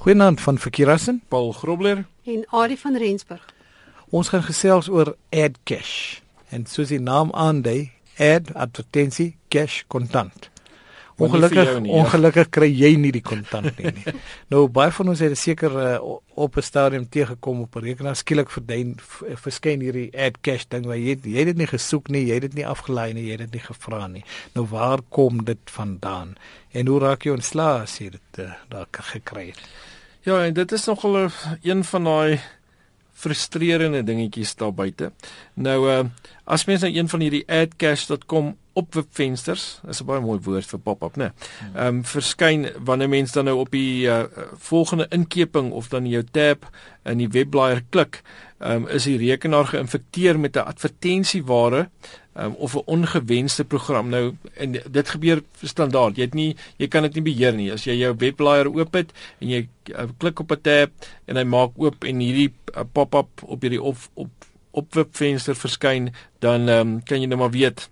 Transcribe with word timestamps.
Goeienaand 0.00 0.40
van 0.40 0.58
Verkeerassen, 0.58 1.22
Paul 1.28 1.52
Grobler 1.52 2.06
en 2.24 2.44
Adie 2.48 2.78
van 2.78 2.96
Rensburg. 2.96 3.44
Ons 4.08 4.28
gaan 4.28 4.42
gesels 4.42 4.88
oor 4.88 5.16
AdCash. 5.28 6.22
En 6.48 6.64
soos 6.66 6.88
die 6.88 7.00
naam 7.00 7.28
aandui, 7.36 7.90
ad 8.16 8.48
advertensie 8.54 9.34
cash 9.52 9.82
kontant. 9.92 10.48
Ongelukkig 11.20 11.74
nie, 11.80 11.92
ja. 11.92 11.98
ongelukkig 12.00 12.48
kry 12.48 12.70
jy 12.72 12.94
nie 12.96 13.10
die 13.12 13.20
kontant 13.20 13.76
nie. 13.76 13.92
nie. 13.98 14.14
nou 14.54 14.62
baie 14.72 14.88
van 14.96 15.12
ons 15.12 15.20
het 15.20 15.36
seker 15.36 15.76
uh, 15.76 15.92
op 16.32 16.56
'n 16.56 16.64
stadium 16.64 17.04
teëgekom 17.04 17.60
op 17.66 17.76
'n 17.76 17.84
rekenaar 17.84 18.16
skielik 18.16 18.48
verdien 18.50 18.96
verskyn 19.44 19.84
hierdie 19.84 20.08
AdCash 20.16 20.64
ding 20.72 20.88
waar 20.88 20.96
jy 20.96 21.18
jy 21.20 21.44
het 21.44 21.52
dit 21.52 21.60
nie 21.60 21.68
gesoek 21.68 22.08
nie, 22.08 22.24
jy 22.24 22.40
het 22.40 22.48
dit 22.48 22.54
nie 22.62 22.66
afgelei 22.66 23.12
nie, 23.12 23.28
jy 23.28 23.36
het 23.36 23.52
dit 23.52 23.60
nie 23.60 23.66
gevra 23.68 24.06
nie. 24.06 24.24
Nou 24.56 24.64
waar 24.66 25.04
kom 25.08 25.44
dit 25.44 25.60
vandaan? 25.68 26.36
En 26.72 26.86
hoe 26.86 27.00
raak 27.00 27.28
jy 27.28 27.36
ontslae 27.36 27.82
as 27.84 28.00
jy 28.00 28.10
dit 28.16 28.44
uh, 28.48 28.52
daar 28.72 28.88
gekry 29.12 29.52
het? 29.52 29.89
Ja, 30.22 30.44
en 30.44 30.52
dit 30.52 30.72
is 30.72 30.84
nogal 30.84 31.30
een 31.62 31.84
van 31.84 32.04
daai 32.04 32.40
frustrerende 33.20 34.02
dingetjies 34.04 34.54
daar 34.56 34.74
buite. 34.74 35.12
Nou 35.54 35.78
uh 35.90 36.02
as 36.50 36.64
mens 36.66 36.82
nou 36.82 36.90
een 36.90 37.08
van 37.08 37.20
hierdie 37.22 37.44
adcash.com 37.46 38.56
opwebvensters, 38.74 39.80
is 39.88 40.00
'n 40.00 40.06
baie 40.06 40.20
mooi 40.20 40.40
woord 40.42 40.66
vir 40.66 40.78
pop-up, 40.78 41.16
né? 41.16 41.30
Ehm 41.74 41.86
um, 41.86 42.04
verskyn 42.04 42.66
wanneer 42.84 43.08
mens 43.08 43.32
dan 43.32 43.44
nou 43.44 43.58
op 43.58 43.70
die 43.70 44.06
uh, 44.06 44.24
volgende 44.58 45.06
inkeping 45.10 45.70
of 45.72 45.88
dan 45.88 46.08
jou 46.08 46.24
tab 46.30 46.66
in 47.04 47.18
die 47.18 47.28
webblaaier 47.28 47.84
klik, 47.90 48.22
ehm 48.58 48.72
um, 48.72 48.88
is 48.88 49.04
die 49.04 49.18
rekenaar 49.18 49.66
geïnfekteer 49.66 50.40
met 50.40 50.56
'n 50.56 50.66
advertensieware 50.66 51.88
um, 52.34 52.54
of 52.54 52.74
'n 52.74 52.82
ongewenste 52.84 53.64
program. 53.64 54.08
Nou 54.08 54.34
en 54.54 54.72
dit 54.90 55.08
gebeur 55.08 55.42
standaard. 55.62 56.16
Jy 56.16 56.22
het 56.22 56.34
nie 56.34 56.56
jy 56.76 56.88
kan 56.88 57.02
dit 57.02 57.14
nie 57.14 57.22
beheer 57.22 57.54
nie. 57.54 57.72
As 57.72 57.84
jy 57.84 57.96
jou 57.98 58.14
webblaaier 58.16 58.68
oop 58.68 58.94
het 58.94 59.12
en 59.38 59.48
jy 59.48 59.68
uh, 59.94 60.08
klik 60.18 60.40
op 60.40 60.52
'n 60.52 60.60
tab 60.62 60.90
en 61.24 61.36
hy 61.36 61.44
maak 61.44 61.70
oop 61.76 62.04
en 62.04 62.18
hierdie 62.18 62.52
uh, 62.76 62.82
pop-up 62.92 63.42
op 63.42 63.60
hierdie 63.62 63.82
op 63.82 63.96
op 64.14 64.30
opwebvenster 64.70 65.54
verskyn, 65.54 66.12
dan 66.38 66.68
um, 66.68 67.02
kan 67.02 67.20
jy 67.20 67.26
nou 67.26 67.38
maar 67.38 67.50
weet 67.50 67.88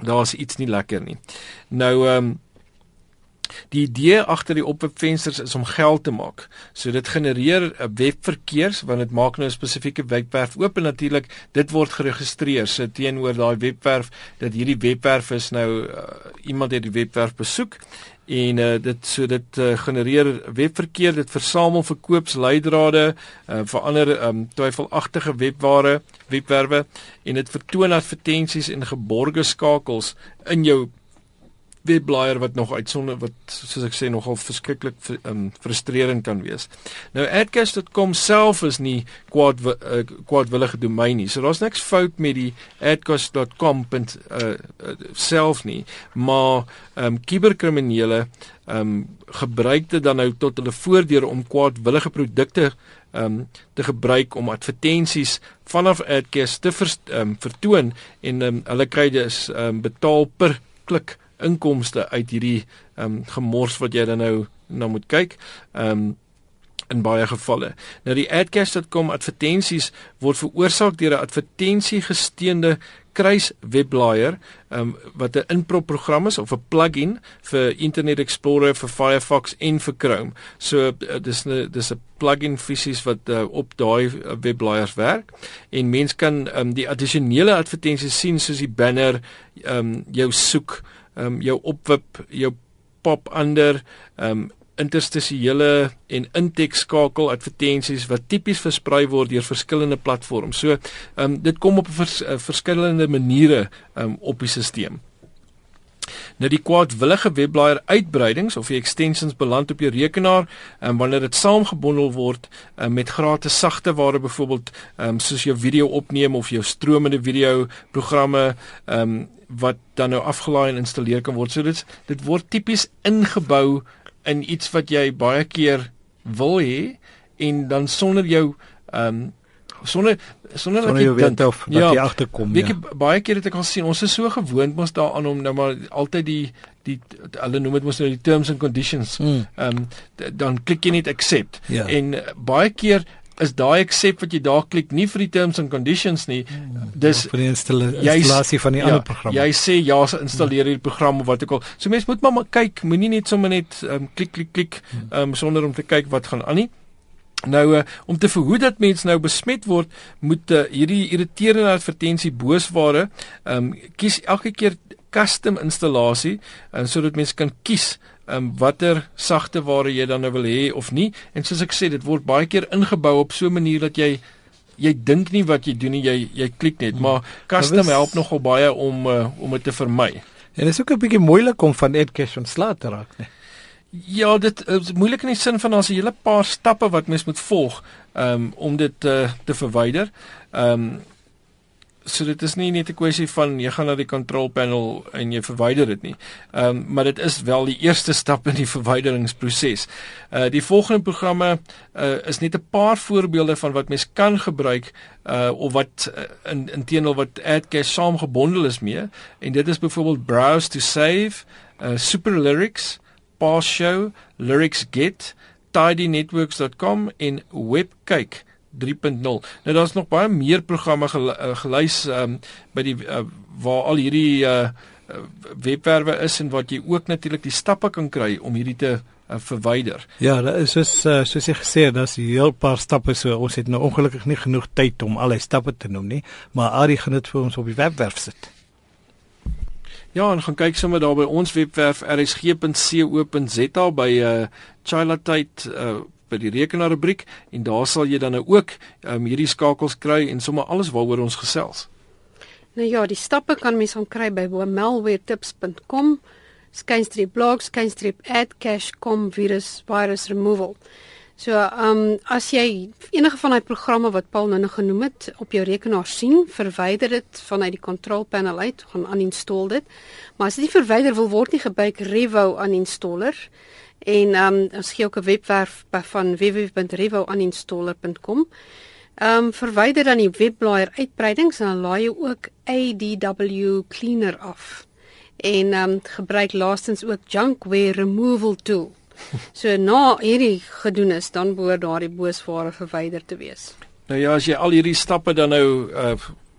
daar's 0.00 0.34
iets 0.34 0.56
nie 0.56 0.68
lekker 0.68 1.02
nie. 1.02 1.18
Nou 1.68 2.08
ehm 2.08 2.16
um, 2.16 2.40
Die 3.68 3.82
idee 3.86 4.22
agter 4.22 4.54
die 4.54 4.66
opwebvensters 4.66 5.38
is 5.38 5.54
om 5.54 5.64
geld 5.64 6.04
te 6.04 6.10
maak. 6.10 6.48
So 6.72 6.90
dit 6.90 7.08
genereer 7.08 7.72
'n 7.78 7.94
webverkeers 7.94 8.82
want 8.82 8.98
dit 8.98 9.10
maak 9.10 9.36
nou 9.36 9.48
'n 9.48 9.50
spesifieke 9.50 10.04
webwerf 10.04 10.56
oop 10.56 10.76
en 10.76 10.82
natuurlik 10.82 11.26
dit 11.52 11.70
word 11.70 11.92
geregistreer 11.92 12.66
so 12.66 12.86
teenoor 12.86 13.34
daai 13.34 13.56
webwerf 13.56 14.10
dat 14.38 14.52
hierdie 14.52 14.78
webwerf 14.78 15.30
is 15.30 15.50
nou 15.50 15.86
uh, 15.86 16.02
iemand 16.42 16.72
het 16.72 16.82
die 16.82 16.90
webwerf 16.90 17.34
besoek 17.34 17.76
en 18.28 18.58
uh, 18.60 18.76
dit 18.82 19.06
so 19.08 19.26
dit 19.26 19.58
uh, 19.58 19.72
genereer 19.80 20.28
webverkeer 20.54 21.16
dit 21.16 21.30
versamel 21.32 21.82
verkoopsleidrade 21.82 23.04
uh, 23.14 23.62
vir 23.64 23.86
ander 23.88 24.12
um, 24.26 24.44
twyfelagtige 24.58 25.34
webware 25.40 26.00
webwerwe 26.28 26.84
en 27.24 27.40
dit 27.40 27.50
vertoon 27.56 27.96
advertensies 27.96 28.68
en 28.74 28.84
geborgde 28.90 29.46
skakels 29.48 30.14
in 30.44 30.66
jou 30.68 30.88
webblaaier 31.88 32.40
wat 32.42 32.54
nog 32.58 32.72
uitsonder 32.72 33.18
wat 33.22 33.34
soos 33.52 33.86
ek 33.88 33.96
sê 33.96 34.10
nogal 34.12 34.36
verskriklik 34.38 34.96
um, 35.28 35.48
frustrerend 35.62 36.26
kan 36.26 36.42
wees. 36.44 36.68
Nou 37.16 37.26
adcast.com 37.26 38.14
self 38.18 38.62
is 38.68 38.80
nie 38.82 39.02
kwaad 39.32 39.62
uh, 39.64 40.02
kwaadwillige 40.28 40.80
domein 40.80 41.18
nie. 41.22 41.28
So 41.32 41.44
daar's 41.44 41.62
niks 41.64 41.82
fout 41.84 42.20
met 42.22 42.36
die 42.38 42.52
adcast.com 42.78 43.86
uh, 43.92 44.04
uh, 44.40 44.94
self 45.12 45.64
nie, 45.68 45.84
maar 46.14 46.66
ehm 46.94 47.14
um, 47.14 47.20
kuberkriminele 47.24 48.26
ehm 48.68 48.80
um, 48.80 49.06
gebruik 49.40 49.90
dit 49.92 50.02
dan 50.02 50.16
nou 50.16 50.30
tot 50.40 50.56
hulle 50.60 50.72
voordeur 50.72 51.26
om 51.28 51.44
kwaadwillige 51.46 52.10
produkte 52.10 52.70
ehm 53.12 53.24
um, 53.24 53.48
te 53.72 53.82
gebruik 53.82 54.34
om 54.36 54.50
advertensies 54.52 55.38
vanaf 55.64 56.02
adcast 56.02 56.62
te 56.62 56.72
ver, 56.72 56.94
um, 57.12 57.36
vertoon 57.40 57.92
en 58.20 58.42
um, 58.42 58.60
hulle 58.64 58.86
kry 58.86 59.08
dus 59.10 59.46
ehm 59.48 59.78
um, 59.78 59.80
betaal 59.84 60.28
per 60.36 60.60
klik 60.88 61.16
inkomste 61.40 62.08
uit 62.08 62.30
hierdie 62.30 62.64
ehm 62.96 63.04
um, 63.04 63.24
gemors 63.24 63.78
wat 63.78 63.94
jy 63.94 64.04
dan 64.04 64.18
nou 64.18 64.46
na 64.66 64.86
moet 64.86 65.06
kyk. 65.06 65.36
Ehm 65.72 65.90
um, 65.90 66.16
in 66.88 67.02
baie 67.02 67.26
gevalle. 67.26 67.74
Nou 68.06 68.14
die 68.16 68.28
adcash.com 68.32 69.10
advertensies 69.12 69.90
word 70.24 70.40
veroorsaak 70.40 70.96
deur 70.96 71.18
'n 71.18 71.26
advertensiegesteunde 71.26 72.78
kruis 73.18 73.50
webblaaier 73.60 74.38
um, 74.70 74.96
wat 75.14 75.36
'n 75.36 75.44
inprop 75.46 75.86
program 75.86 76.26
is 76.26 76.38
of 76.38 76.52
'n 76.52 76.62
plugin 76.68 77.18
vir 77.50 77.78
Internet 77.78 78.18
Explorer 78.18 78.74
vir 78.74 78.88
Firefox 78.88 79.56
en 79.58 79.80
vir 79.80 79.94
Chrome. 79.98 80.32
So 80.58 80.76
uh, 80.86 81.18
dis 81.20 81.44
'n 81.44 81.68
dis 81.70 81.90
'n 81.92 82.00
plugin 82.16 82.58
fisies 82.58 83.02
wat 83.02 83.18
uh, 83.28 83.44
op 83.50 83.76
daai 83.76 84.06
uh, 84.06 84.36
webblaaiers 84.40 84.94
werk 84.94 85.32
en 85.70 85.90
mens 85.90 86.16
kan 86.16 86.48
um, 86.58 86.74
die 86.74 86.88
addisionele 86.88 87.54
advertensies 87.54 88.18
sien 88.18 88.38
soos 88.40 88.58
die 88.58 88.68
banner, 88.68 89.20
um, 89.64 90.04
jou 90.10 90.32
soek 90.32 90.82
ehm 91.18 91.34
um, 91.34 91.42
jou 91.42 91.58
opwip, 91.62 92.22
jou 92.30 92.54
pop 93.02 93.28
ander 93.34 93.82
ehm 94.16 94.30
um, 94.30 94.46
interstisiële 94.78 95.90
en 96.14 96.26
intekskakel 96.38 97.32
advertensies 97.32 98.04
wat 98.06 98.28
tipies 98.30 98.60
versprei 98.62 99.08
word 99.10 99.32
deur 99.32 99.42
verskillende 99.42 99.98
platforms. 99.98 100.62
So 100.62 100.76
ehm 100.76 101.24
um, 101.24 101.36
dit 101.42 101.58
kom 101.58 101.82
op 101.82 101.90
vers, 101.90 102.20
uh, 102.22 102.38
verskillende 102.38 103.08
maniere 103.10 103.66
ehm 103.94 104.14
um, 104.14 104.16
op 104.20 104.46
die 104.46 104.48
stelsel. 104.48 105.00
Nou 106.38 106.50
die 106.50 106.60
kwaadwillige 106.62 107.32
webblaaier 107.34 107.80
uitbreidings 107.90 108.56
of 108.56 108.68
die 108.70 108.78
extensions 108.78 109.34
beland 109.36 109.72
op 109.74 109.80
jou 109.82 109.90
rekenaar 109.90 110.46
en 110.78 110.96
wanneer 111.00 111.24
dit 111.26 111.34
saamgebondel 111.34 112.12
word 112.14 112.46
um, 112.76 112.92
met 112.94 113.10
gratis 113.10 113.58
sagte 113.58 113.94
ware 113.98 114.20
byvoorbeeld 114.22 114.70
um, 114.96 115.18
soos 115.18 115.42
jou 115.48 115.56
video 115.58 115.88
opneem 115.98 116.38
of 116.38 116.52
jou 116.54 116.62
stromende 116.62 117.18
video 117.22 117.66
programme 117.90 118.54
um, 118.86 119.26
wat 119.48 119.80
dan 119.98 120.14
nou 120.14 120.22
afgelaai 120.22 120.68
en 120.70 120.82
installeer 120.82 121.22
kan 121.24 121.34
word. 121.34 121.52
So 121.52 121.62
dit 121.66 121.84
dit 122.06 122.24
word 122.24 122.46
tipies 122.52 122.86
ingebou 123.08 123.82
in 124.28 124.44
iets 124.44 124.70
wat 124.74 124.92
jy 124.92 125.08
baie 125.16 125.42
keer 125.48 125.88
wil 126.22 126.60
hê 126.60 126.98
en 127.42 127.66
dan 127.68 127.88
sonder 127.88 128.26
jou 128.28 128.52
ehm 128.92 129.08
um, 129.08 129.26
sonder 129.84 130.18
sonder 130.54 130.82
dat 130.82 130.98
jy 131.00 131.12
weet 131.14 131.44
of 131.44 131.64
wat 131.64 131.74
ja, 131.74 131.92
jy 131.92 132.02
agterkom 132.02 132.56
ja. 132.56 132.66
Ek 132.66 132.96
baie 132.98 133.20
keer 133.20 133.40
het 133.40 133.46
ek 133.50 133.58
al 133.58 133.66
sien 133.68 133.86
ons 133.88 134.02
is 134.02 134.14
so 134.14 134.30
gewoond 134.32 134.76
mos 134.76 134.94
daaraan 134.96 135.26
om 135.26 135.42
nou 135.44 135.54
maar 135.54 135.76
altyd 135.90 136.26
die 136.26 136.42
die 136.88 136.98
hulle 137.36 137.60
noem 137.60 137.78
dit 137.78 137.88
mos 137.88 138.00
nou 138.00 138.08
die 138.08 138.20
terms 138.24 138.50
and 138.50 138.60
conditions. 138.62 139.18
Hmm. 139.20 139.44
Ehm 139.56 139.80
mm. 139.80 139.86
um, 140.26 140.34
dan 140.40 140.58
klik 140.64 140.88
jy 140.88 140.98
net 140.98 141.08
accept 141.10 141.60
ja. 141.68 141.86
en 141.86 142.16
baie 142.36 142.70
keer 142.70 143.04
is 143.44 143.52
daai 143.54 143.84
accept 143.84 144.24
wat 144.24 144.32
jy 144.34 144.40
daar 144.42 144.64
klik 144.70 144.90
nie 144.94 145.06
vir 145.10 145.24
die 145.26 145.30
terms 145.36 145.60
and 145.62 145.70
conditions 145.70 146.26
nie. 146.30 146.40
Hmm. 146.48 146.88
Dis 146.94 147.24
ja, 147.26 147.32
vir 147.32 147.42
die 147.42 147.50
installasie 147.52 148.60
van 148.62 148.74
die 148.74 148.82
ja, 148.82 148.88
ander 148.88 149.04
program. 149.06 149.36
Jy 149.36 149.48
sê 149.56 149.78
ja, 149.78 150.00
se 150.10 150.20
installeer 150.24 150.66
hierdie 150.66 150.82
program 150.82 151.22
of 151.22 151.30
wat 151.30 151.44
ook 151.46 151.58
al. 151.58 151.62
So 151.76 151.92
mense 151.92 152.10
moet 152.10 152.24
maar, 152.24 152.34
maar 152.40 152.48
kyk, 152.58 152.82
moenie 152.88 153.12
net 153.14 153.30
sommer 153.30 153.52
net 153.52 153.78
um, 153.86 154.10
klik 154.18 154.34
klik 154.34 154.52
klik 154.56 154.80
um, 155.12 155.36
sonder 155.38 155.66
om 155.66 155.76
te 155.76 155.86
kyk 155.86 156.10
wat 156.14 156.32
gaan 156.32 156.44
aan 156.46 156.64
nie. 156.64 156.68
Nou 157.46 157.76
uh, 157.76 157.82
om 158.06 158.18
te 158.18 158.28
verhoed 158.28 158.60
dat 158.60 158.78
mense 158.82 159.06
nou 159.06 159.18
besmet 159.22 159.66
word, 159.70 159.90
moet 160.18 160.50
uh, 160.50 160.64
hierdie 160.72 161.08
irriterende 161.14 161.70
advertensie 161.76 162.32
boosware 162.34 163.08
ehm 163.44 163.56
um, 163.56 163.74
kies 163.96 164.20
elke 164.24 164.50
keer 164.50 164.78
custom 165.14 165.58
installasie 165.62 166.38
uh, 166.72 166.84
sodat 166.84 167.16
mense 167.16 167.34
kan 167.34 167.52
kies 167.62 167.98
ehm 168.26 168.36
um, 168.36 168.48
watter 168.60 169.04
sagte 169.14 169.62
ware 169.64 169.92
jy 169.92 170.06
dan 170.06 170.26
nou 170.26 170.32
wil 170.34 170.48
hê 170.48 170.72
of 170.72 170.90
nie. 170.92 171.12
En 171.32 171.44
soos 171.44 171.62
ek 171.64 171.72
sê, 171.72 171.88
dit 171.88 172.04
word 172.04 172.26
baie 172.28 172.46
keer 172.46 172.68
ingebou 172.74 173.18
op 173.22 173.32
so 173.32 173.46
'n 173.46 173.56
manier 173.60 173.80
dat 173.80 173.96
jy 173.96 174.18
jy 174.78 174.92
dink 174.94 175.32
nie 175.32 175.44
wat 175.44 175.66
jy 175.66 175.74
doen 175.74 175.90
nie, 175.90 176.02
jy 176.02 176.28
jy 176.34 176.52
klik 176.58 176.80
net, 176.80 176.94
hmm. 176.94 177.02
maar 177.02 177.24
custom 177.46 177.86
nou 177.86 177.94
help 177.94 178.14
nogal 178.14 178.40
baie 178.40 178.72
om 178.72 179.06
uh, 179.06 179.26
om 179.38 179.50
dit 179.50 179.64
te 179.64 179.72
vermy. 179.72 180.22
En 180.58 180.64
dit 180.64 180.74
is 180.74 180.80
ook 180.80 180.90
'n 180.90 180.98
bietjie 180.98 181.18
moeilik 181.18 181.62
om 181.62 181.74
van 181.74 181.94
Edcash 181.94 182.36
ontslae 182.36 182.74
te 182.74 182.88
raak, 182.88 183.18
nee. 183.18 183.28
Ja, 183.90 184.38
dit 184.38 184.66
is 184.68 184.92
moeilik 184.92 185.22
in 185.24 185.30
die 185.32 185.36
sin 185.36 185.60
van 185.60 185.70
daar's 185.70 185.88
'n 185.88 185.94
hele 185.94 186.14
paar 186.22 186.44
stappe 186.44 186.88
wat 186.88 187.06
mens 187.06 187.24
moet 187.24 187.40
volg 187.40 187.84
um, 188.14 188.52
om 188.56 188.76
dit 188.76 189.04
uh, 189.04 189.30
te 189.44 189.54
verwyder. 189.54 190.10
Ehm 190.50 190.72
um, 190.72 191.00
so 192.04 192.24
dit 192.24 192.42
is 192.42 192.54
nie 192.54 192.70
net 192.70 192.88
'n 192.88 192.94
kwessie 192.94 193.28
van 193.28 193.60
jy 193.60 193.70
gaan 193.70 193.86
na 193.86 193.94
die 193.94 194.06
control 194.06 194.48
panel 194.48 195.04
en 195.12 195.32
jy 195.32 195.42
verwyder 195.42 195.86
dit 195.86 196.02
nie. 196.02 196.16
Ehm 196.52 196.64
um, 196.64 196.84
maar 196.88 197.04
dit 197.04 197.18
is 197.18 197.42
wel 197.42 197.64
die 197.64 197.78
eerste 197.80 198.12
stap 198.22 198.46
in 198.46 198.54
die 198.54 198.68
verwyderingsproses. 198.68 199.86
Uh 200.30 200.50
die 200.50 200.62
volgende 200.62 201.02
programme 201.02 201.58
uh 201.96 202.26
is 202.26 202.38
net 202.38 202.54
'n 202.54 202.66
paar 202.70 202.96
voorbeelde 202.98 203.56
van 203.56 203.72
wat 203.72 203.88
mens 203.88 204.08
kan 204.12 204.38
gebruik 204.38 204.92
uh 205.24 205.50
of 205.54 205.72
wat 205.72 206.12
uh, 206.16 206.52
in 206.52 206.68
intedeel 206.72 207.14
wat 207.14 207.42
AdCache 207.44 207.82
saamgebondel 207.82 208.64
is 208.64 208.80
mee 208.80 209.08
en 209.38 209.52
dit 209.52 209.68
is 209.68 209.78
byvoorbeeld 209.78 210.26
Browse 210.26 210.68
to 210.68 210.78
Save, 210.78 211.44
uh 211.80 211.96
Super 211.96 212.40
Lyrics, 212.40 212.98
Pass 213.38 213.66
Show, 213.66 214.10
Lyrics 214.36 214.86
Get, 214.90 215.34
tidynetworks.com 215.70 217.10
en 217.16 217.40
Webkyk 217.50 218.44
3.0. 218.78 219.20
Nou 219.22 219.74
daar's 219.74 219.92
nog 219.92 220.08
baie 220.08 220.28
meer 220.28 220.62
programme 220.62 221.08
eh, 221.08 221.56
gelys 221.62 222.04
um, 222.12 222.38
by 222.76 222.84
die 222.86 222.96
uh, 223.04 223.24
waar 223.62 223.88
al 223.90 224.00
hierdie 224.02 224.44
uh, 224.46 224.68
webwerwe 225.56 226.18
is 226.22 226.38
en 226.42 226.50
wat 226.52 226.70
jy 226.70 226.82
ook 226.84 227.08
natuurlik 227.08 227.42
die 227.46 227.54
stappe 227.54 227.90
kan 227.90 228.10
kry 228.12 228.36
om 228.42 228.58
hierdie 228.58 228.76
te 228.78 228.92
uh, 228.98 229.38
verwyder. 229.42 230.04
Ja, 230.22 230.38
dit 230.44 230.60
is 230.62 230.76
soos 230.76 230.92
uh, 231.08 231.22
soos 231.26 231.48
jy 231.48 231.56
gesê 231.58 231.88
het, 231.88 231.96
daar's 231.96 232.18
'n 232.18 232.28
heel 232.28 232.52
paar 232.52 232.78
stappe 232.78 233.14
so 233.14 233.36
ons 233.36 233.56
het 233.56 233.68
nou 233.68 233.82
ongelukkig 233.82 234.26
nie 234.26 234.36
genoeg 234.36 234.68
tyd 234.74 235.02
om 235.02 235.16
al 235.16 235.34
die 235.34 235.42
stappe 235.42 235.74
te 235.76 235.88
noem 235.88 236.06
nie, 236.06 236.22
maar 236.52 236.70
Ari 236.70 236.96
gaan 236.96 237.18
dit 237.18 237.28
vir 237.28 237.42
ons 237.42 237.56
op 237.56 237.66
die 237.66 237.78
webwerf 237.78 238.18
sit. 238.18 238.57
Ja, 240.18 240.32
en 240.32 240.40
gaan 240.42 240.56
kyk 240.58 240.74
sommer 240.74 240.98
daar 240.98 241.14
by 241.14 241.22
ons 241.30 241.52
webwerf 241.54 242.00
rsg.co.za 242.02 243.84
by 243.94 244.06
uh 244.18 244.46
Chila 244.82 245.16
tyd 245.22 245.68
uh 245.70 246.00
by 246.28 246.40
die 246.42 246.50
rekenaar 246.50 246.90
rubriek 246.90 247.22
en 247.54 247.62
daar 247.62 247.86
sal 247.86 248.08
jy 248.10 248.18
dan 248.18 248.34
nou 248.34 248.42
ook 248.50 248.74
um, 249.06 249.28
hierdie 249.30 249.46
skakels 249.48 249.94
kry 249.96 250.26
en 250.28 250.42
sommer 250.44 250.66
alles 250.66 250.90
waaroor 250.92 251.22
ons 251.24 251.38
gesels. 251.40 251.86
Nou 252.74 252.88
ja, 252.88 253.06
die 253.06 253.16
stappe 253.16 253.54
kan 253.62 253.78
mens 253.78 253.94
gaan 253.94 254.08
kry 254.10 254.28
by 254.34 254.48
malwaretips.com 254.50 256.18
skynstreep 256.74 257.32
blog 257.38 257.62
skynstreep 257.62 258.18
add 258.26 258.58
cache 258.58 258.98
com 258.98 259.30
virus 259.30 259.84
virus 259.86 260.26
removal. 260.34 260.74
So, 261.38 261.54
ehm 261.54 261.98
um, 261.98 262.16
as 262.34 262.48
jy 262.50 262.90
enige 263.14 263.38
van 263.38 263.52
daai 263.54 263.62
programme 263.62 264.10
wat 264.10 264.26
Paul 264.34 264.50
nou 264.50 264.58
nog 264.58 264.74
genoem 264.74 265.06
het 265.06 265.30
op 265.38 265.54
jou 265.54 265.62
rekenaar 265.62 266.10
sien, 266.10 266.50
verwyder 266.50 267.14
dit 267.14 267.30
vanuit 267.46 267.70
die 267.76 267.80
control 267.80 268.24
panel 268.26 268.58
uit, 268.58 268.82
gaan 268.90 269.06
uninstall 269.06 269.70
dit. 269.70 269.86
Maar 270.36 270.50
as 270.50 270.58
dit 270.58 270.66
nie 270.66 270.74
verwyder 270.74 271.14
wil 271.14 271.30
word 271.30 271.54
nie, 271.54 271.62
gebruik 271.62 272.02
Revo 272.10 272.58
uninstaller. 272.58 273.38
En 274.02 274.34
ehm 274.34 274.54
um, 274.54 274.66
ons 274.82 274.92
gee 274.92 275.06
ook 275.06 275.18
'n 275.18 275.24
webwerf 275.30 275.86
van 276.10 276.36
www.revo-uninstaller.com. 276.36 278.48
Ehm 279.14 279.44
um, 279.44 279.52
verwyder 279.52 280.04
dan 280.04 280.18
die 280.18 280.30
webblaaier 280.30 280.90
uitbreidings 280.98 281.60
en 281.60 281.66
dan 281.66 281.80
laai 281.86 282.02
jy 282.02 282.14
ook 282.18 282.48
ADW 282.64 283.42
cleaner 283.88 284.38
af 284.38 284.86
en 285.36 285.72
ehm 285.72 285.90
um, 285.90 286.00
gebruik 286.02 286.52
laastens 286.52 287.04
ook 287.04 287.20
junkware 287.26 287.92
removal 287.92 288.56
tool. 288.56 288.92
So 289.60 289.76
na 289.76 290.16
hierdie 290.20 290.62
gedoen 290.82 291.12
is, 291.12 291.30
dan 291.30 291.54
behoort 291.54 291.80
daardie 291.80 292.08
boosware 292.08 292.72
verwyder 292.72 293.24
te 293.24 293.36
wees. 293.36 293.74
Nou 294.08 294.20
ja, 294.20 294.36
as 294.38 294.46
jy 294.48 294.56
al 294.56 294.76
hierdie 294.76 294.96
stappe 294.96 295.34
dan 295.36 295.56
nou 295.56 295.66
uh 295.92 296.18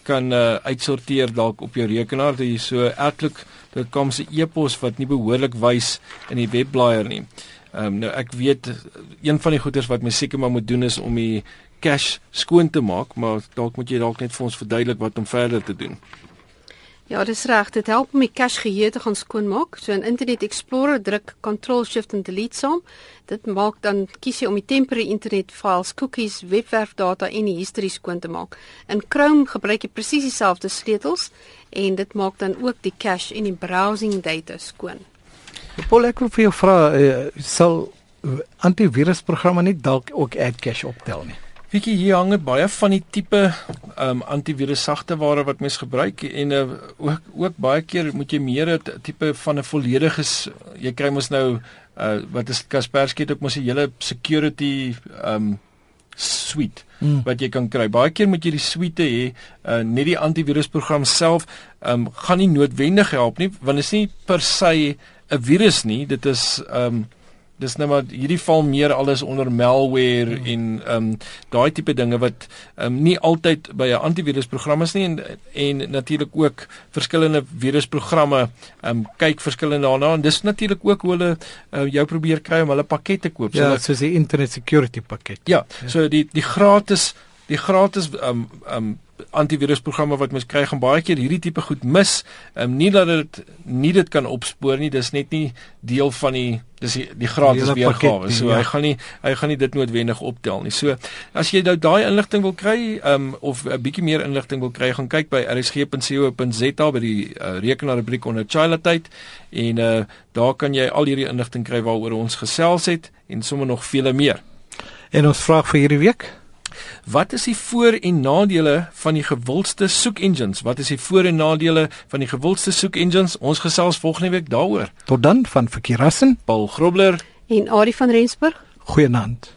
kan 0.08 0.32
uh, 0.32 0.56
uitsorteer 0.64 1.32
dalk 1.34 1.62
op 1.64 1.76
jou 1.76 1.86
rekenaar 1.88 2.36
dat 2.38 2.46
jy 2.46 2.58
so 2.62 2.88
outlook.com 2.88 4.10
se 4.14 4.26
e-pos 4.32 4.78
wat 4.82 4.98
nie 4.98 5.08
behoorlik 5.08 5.56
wys 5.60 5.98
in 6.32 6.40
die 6.40 6.50
webblaaier 6.50 7.08
nie. 7.08 7.22
Ehm 7.74 7.86
um, 7.92 7.98
nou 8.02 8.12
ek 8.16 8.32
weet 8.36 8.70
een 9.22 9.40
van 9.44 9.54
die 9.54 9.60
goeders 9.60 9.90
wat 9.92 10.04
mens 10.04 10.18
seker 10.18 10.40
maar 10.40 10.54
moet 10.54 10.68
doen 10.68 10.86
is 10.88 10.98
om 10.98 11.14
die 11.20 11.44
cache 11.84 12.18
skoon 12.30 12.70
te 12.70 12.80
maak, 12.80 13.14
maar 13.14 13.44
dalk 13.54 13.76
moet 13.76 13.90
jy 13.90 14.00
dalk 14.02 14.20
net 14.24 14.34
vir 14.34 14.48
ons 14.48 14.56
verduidelik 14.56 14.98
wat 15.02 15.18
om 15.20 15.26
verder 15.28 15.62
te 15.62 15.76
doen. 15.76 15.98
Ja, 17.08 17.22
dis 17.24 17.46
reg. 17.48 17.70
Dit 17.72 17.86
help 17.88 18.12
om 18.12 18.20
die 18.20 18.28
cache 18.28 18.60
geheue 18.60 18.90
te 18.92 19.00
gaan 19.00 19.14
skoonmaak. 19.16 19.78
So 19.80 19.94
in 19.96 20.02
Internet 20.04 20.42
Explorer 20.44 20.98
druk 21.00 21.32
Ctrl 21.40 21.86
Shift 21.88 22.12
en 22.12 22.20
Delete 22.22 22.56
saam. 22.56 22.82
Dit 23.32 23.46
maak 23.48 23.78
dan 23.80 24.02
kies 24.20 24.42
jy 24.42 24.50
om 24.50 24.58
die 24.58 24.64
temporary 24.68 25.06
internet 25.08 25.48
files, 25.52 25.94
cookies, 25.96 26.42
webwerfdata 26.52 27.30
en 27.32 27.48
die 27.48 27.56
history 27.56 27.88
skoon 27.88 28.20
te 28.20 28.28
maak. 28.28 28.58
In 28.92 29.00
Chrome 29.08 29.48
gebruik 29.48 29.88
jy 29.88 29.92
presies 29.92 30.28
dieselfde 30.28 30.68
sleutels 30.68 31.30
en 31.72 31.96
dit 31.96 32.12
maak 32.12 32.36
dan 32.44 32.58
ook 32.60 32.76
die 32.84 32.92
cache 33.00 33.32
en 33.40 33.48
die 33.48 33.56
browsing 33.56 34.20
data 34.20 34.60
skoon. 34.60 35.00
Paul, 35.88 36.10
ek 36.12 36.20
wil 36.20 36.32
vir 36.34 36.48
jou 36.50 36.54
vra, 36.60 36.78
uh, 36.92 37.18
sal 37.40 37.86
antivirusprogramme 38.68 39.64
nie 39.64 39.78
dalk 39.80 40.12
ook 40.12 40.36
ad 40.36 40.60
cache 40.60 40.90
optel 40.92 41.24
nie? 41.30 41.40
Wiekie 41.68 41.98
hier 42.00 42.16
hang 42.16 42.32
baie 42.40 42.64
van 42.72 42.94
die 42.94 43.02
tipe 43.12 43.42
um 44.00 44.22
antivirus 44.32 44.86
sagteware 44.88 45.42
wat 45.44 45.60
mens 45.60 45.76
gebruik 45.76 46.22
en 46.24 46.54
uh, 46.56 46.62
ook 46.96 47.26
ook 47.34 47.58
baie 47.60 47.82
keer 47.84 48.08
moet 48.16 48.32
jy 48.32 48.40
meer 48.40 48.70
'n 48.78 49.00
tipe 49.04 49.34
van 49.34 49.58
'n 49.58 49.68
volledige 49.68 50.24
jy 50.80 50.92
kry 50.92 51.10
mos 51.10 51.28
nou 51.28 51.60
uh 51.96 52.18
wat 52.32 52.48
is 52.48 52.64
Kaspersky 52.66 53.22
het 53.22 53.32
ook 53.32 53.40
mos 53.40 53.56
'n 53.56 53.68
hele 53.68 53.90
security 53.98 54.96
um 55.24 55.58
suite 56.16 56.84
hmm. 56.98 57.22
wat 57.24 57.40
jy 57.40 57.48
kan 57.48 57.68
kry. 57.68 57.88
Baie 57.88 58.10
keer 58.10 58.28
moet 58.28 58.44
jy 58.44 58.50
die 58.50 58.64
suite 58.72 59.02
hê, 59.02 59.34
uh 59.64 59.82
net 59.82 60.06
die 60.06 60.18
antivirusprogram 60.18 61.04
self 61.04 61.44
um 61.84 62.08
gaan 62.24 62.38
nie 62.38 62.48
noodwendig 62.48 63.10
help 63.10 63.38
nie 63.38 63.50
want 63.60 63.76
dit 63.76 63.84
is 63.84 63.92
nie 63.92 64.08
per 64.24 64.40
se 64.40 64.96
'n 65.30 65.42
virus 65.42 65.84
nie. 65.84 66.06
Dit 66.06 66.24
is 66.24 66.62
um 66.72 67.06
dis 67.58 67.76
nou 67.76 67.88
maar 67.88 68.06
hierdie 68.10 68.40
val 68.40 68.62
meer 68.62 68.92
alles 68.94 69.22
onder 69.22 69.50
malware 69.52 70.38
hmm. 70.38 70.46
en 70.46 70.64
ehm 70.84 70.96
um, 70.96 71.10
daai 71.54 71.70
tipe 71.72 71.94
dinge 71.94 72.18
wat 72.18 72.46
ehm 72.76 72.86
um, 72.86 73.02
nie 73.02 73.18
altyd 73.18 73.70
by 73.74 73.90
'n 73.90 74.04
antivirusprogram 74.10 74.82
is 74.82 74.94
nie 74.94 75.04
en 75.04 75.20
en 75.54 75.90
natuurlik 75.90 76.30
ook 76.32 76.66
verskillende 76.90 77.44
virusprogramme 77.58 78.40
ehm 78.46 78.90
um, 78.90 79.06
kyk 79.16 79.40
verskillende 79.40 79.86
daarna 79.88 80.14
en 80.14 80.20
dis 80.20 80.42
natuurlik 80.42 80.80
ook 80.82 81.02
hoe 81.02 81.10
hulle 81.16 81.30
uh, 81.36 81.86
jou 81.92 82.04
probeer 82.06 82.40
kry 82.40 82.60
om 82.60 82.68
hulle 82.74 82.84
pakkette 82.84 83.30
koop 83.30 83.54
ja, 83.54 83.64
so 83.64 83.76
dat 83.76 83.82
soos 83.82 83.98
die 84.04 84.12
internet 84.12 84.52
security 84.52 85.00
pakket. 85.00 85.40
Ja, 85.44 85.64
ja, 85.80 85.88
so 85.88 86.08
die 86.08 86.28
die 86.32 86.44
gratis 86.44 87.14
die 87.48 87.60
gratis 87.60 88.10
ehm 88.14 88.28
um, 88.28 88.48
ehm 88.66 88.76
um, 88.76 88.96
antivirusprogramme 89.30 90.16
wat 90.16 90.32
mens 90.32 90.46
kry 90.46 90.64
gaan 90.66 90.80
baie 90.82 91.02
keer 91.02 91.18
hierdie 91.20 91.40
tipe 91.48 91.62
goed 91.64 91.84
mis. 91.84 92.22
Ehm 92.54 92.70
um, 92.70 92.76
nie 92.78 92.90
dat 92.94 93.06
dit 93.06 93.42
nie 93.64 93.92
dit 93.92 94.08
kan 94.08 94.26
opspoor 94.26 94.78
nie, 94.78 94.90
dis 94.90 95.10
net 95.12 95.30
nie 95.30 95.52
deel 95.80 96.10
van 96.10 96.32
die 96.32 96.60
dis 96.78 96.94
die, 96.94 97.06
die 97.18 97.30
gratis 97.30 97.72
weergawe. 97.74 98.30
So 98.30 98.50
ja. 98.50 98.58
hy 98.60 98.66
gaan 98.70 98.84
nie 98.86 98.94
hy 99.24 99.34
gaan 99.40 99.52
nie 99.52 99.58
dit 99.60 99.74
noodwendig 99.74 100.20
optel 100.20 100.62
nie. 100.62 100.72
So 100.74 100.96
as 101.32 101.52
jy 101.54 101.62
nou 101.66 101.76
daai 101.76 102.06
inligting 102.06 102.44
wil 102.46 102.54
kry, 102.54 102.78
ehm 102.98 103.14
um, 103.14 103.36
of 103.40 103.64
'n 103.66 103.82
bietjie 103.82 104.04
meer 104.04 104.24
inligting 104.24 104.60
wil 104.60 104.70
kry, 104.70 104.92
gaan 104.94 105.08
kyk 105.08 105.30
by 105.30 105.44
rsg.co.za 105.44 106.90
by 106.92 107.00
die 107.00 107.34
uh, 107.34 107.58
rekenaarrubriek 107.64 108.26
onder 108.26 108.44
Childhood 108.46 109.08
en 109.50 109.78
uh, 109.78 110.04
daar 110.32 110.54
kan 110.54 110.74
jy 110.74 110.88
al 110.88 111.04
hierdie 111.04 111.28
inligting 111.28 111.64
kry 111.64 111.82
waaroor 111.82 112.12
ons 112.12 112.36
gesels 112.36 112.86
het 112.86 113.10
en 113.28 113.42
sommer 113.42 113.66
nog 113.66 113.84
vele 113.84 114.12
meer. 114.12 114.42
En 115.10 115.26
ons 115.26 115.38
vraag 115.38 115.68
vir 115.68 115.80
hierdie 115.80 115.98
week 115.98 116.28
Wat 117.10 117.32
is 117.32 117.42
die 117.42 117.56
voor- 117.56 117.92
en 118.00 118.20
nadele 118.20 118.88
van 118.92 119.14
die 119.14 119.22
gewildste 119.22 119.86
soek 119.86 120.18
engines? 120.18 120.60
Wat 120.60 120.78
is 120.78 120.86
die 120.86 120.98
voor- 121.00 121.24
en 121.24 121.36
nadele 121.36 121.88
van 122.06 122.18
die 122.18 122.28
gewildste 122.28 122.70
soek 122.70 122.96
engines? 122.96 123.38
Ons 123.38 123.58
gesels 123.58 123.98
volgende 123.98 124.30
week 124.30 124.50
daaroor. 124.50 124.90
Tot 125.04 125.22
dan 125.22 125.46
van 125.46 125.68
Verkeerassen, 125.68 126.38
Paul 126.44 126.66
Grobler 126.66 127.24
en 127.46 127.68
Ari 127.68 127.94
van 127.94 128.10
Rensburg. 128.10 128.64
Goeienaand. 128.78 129.56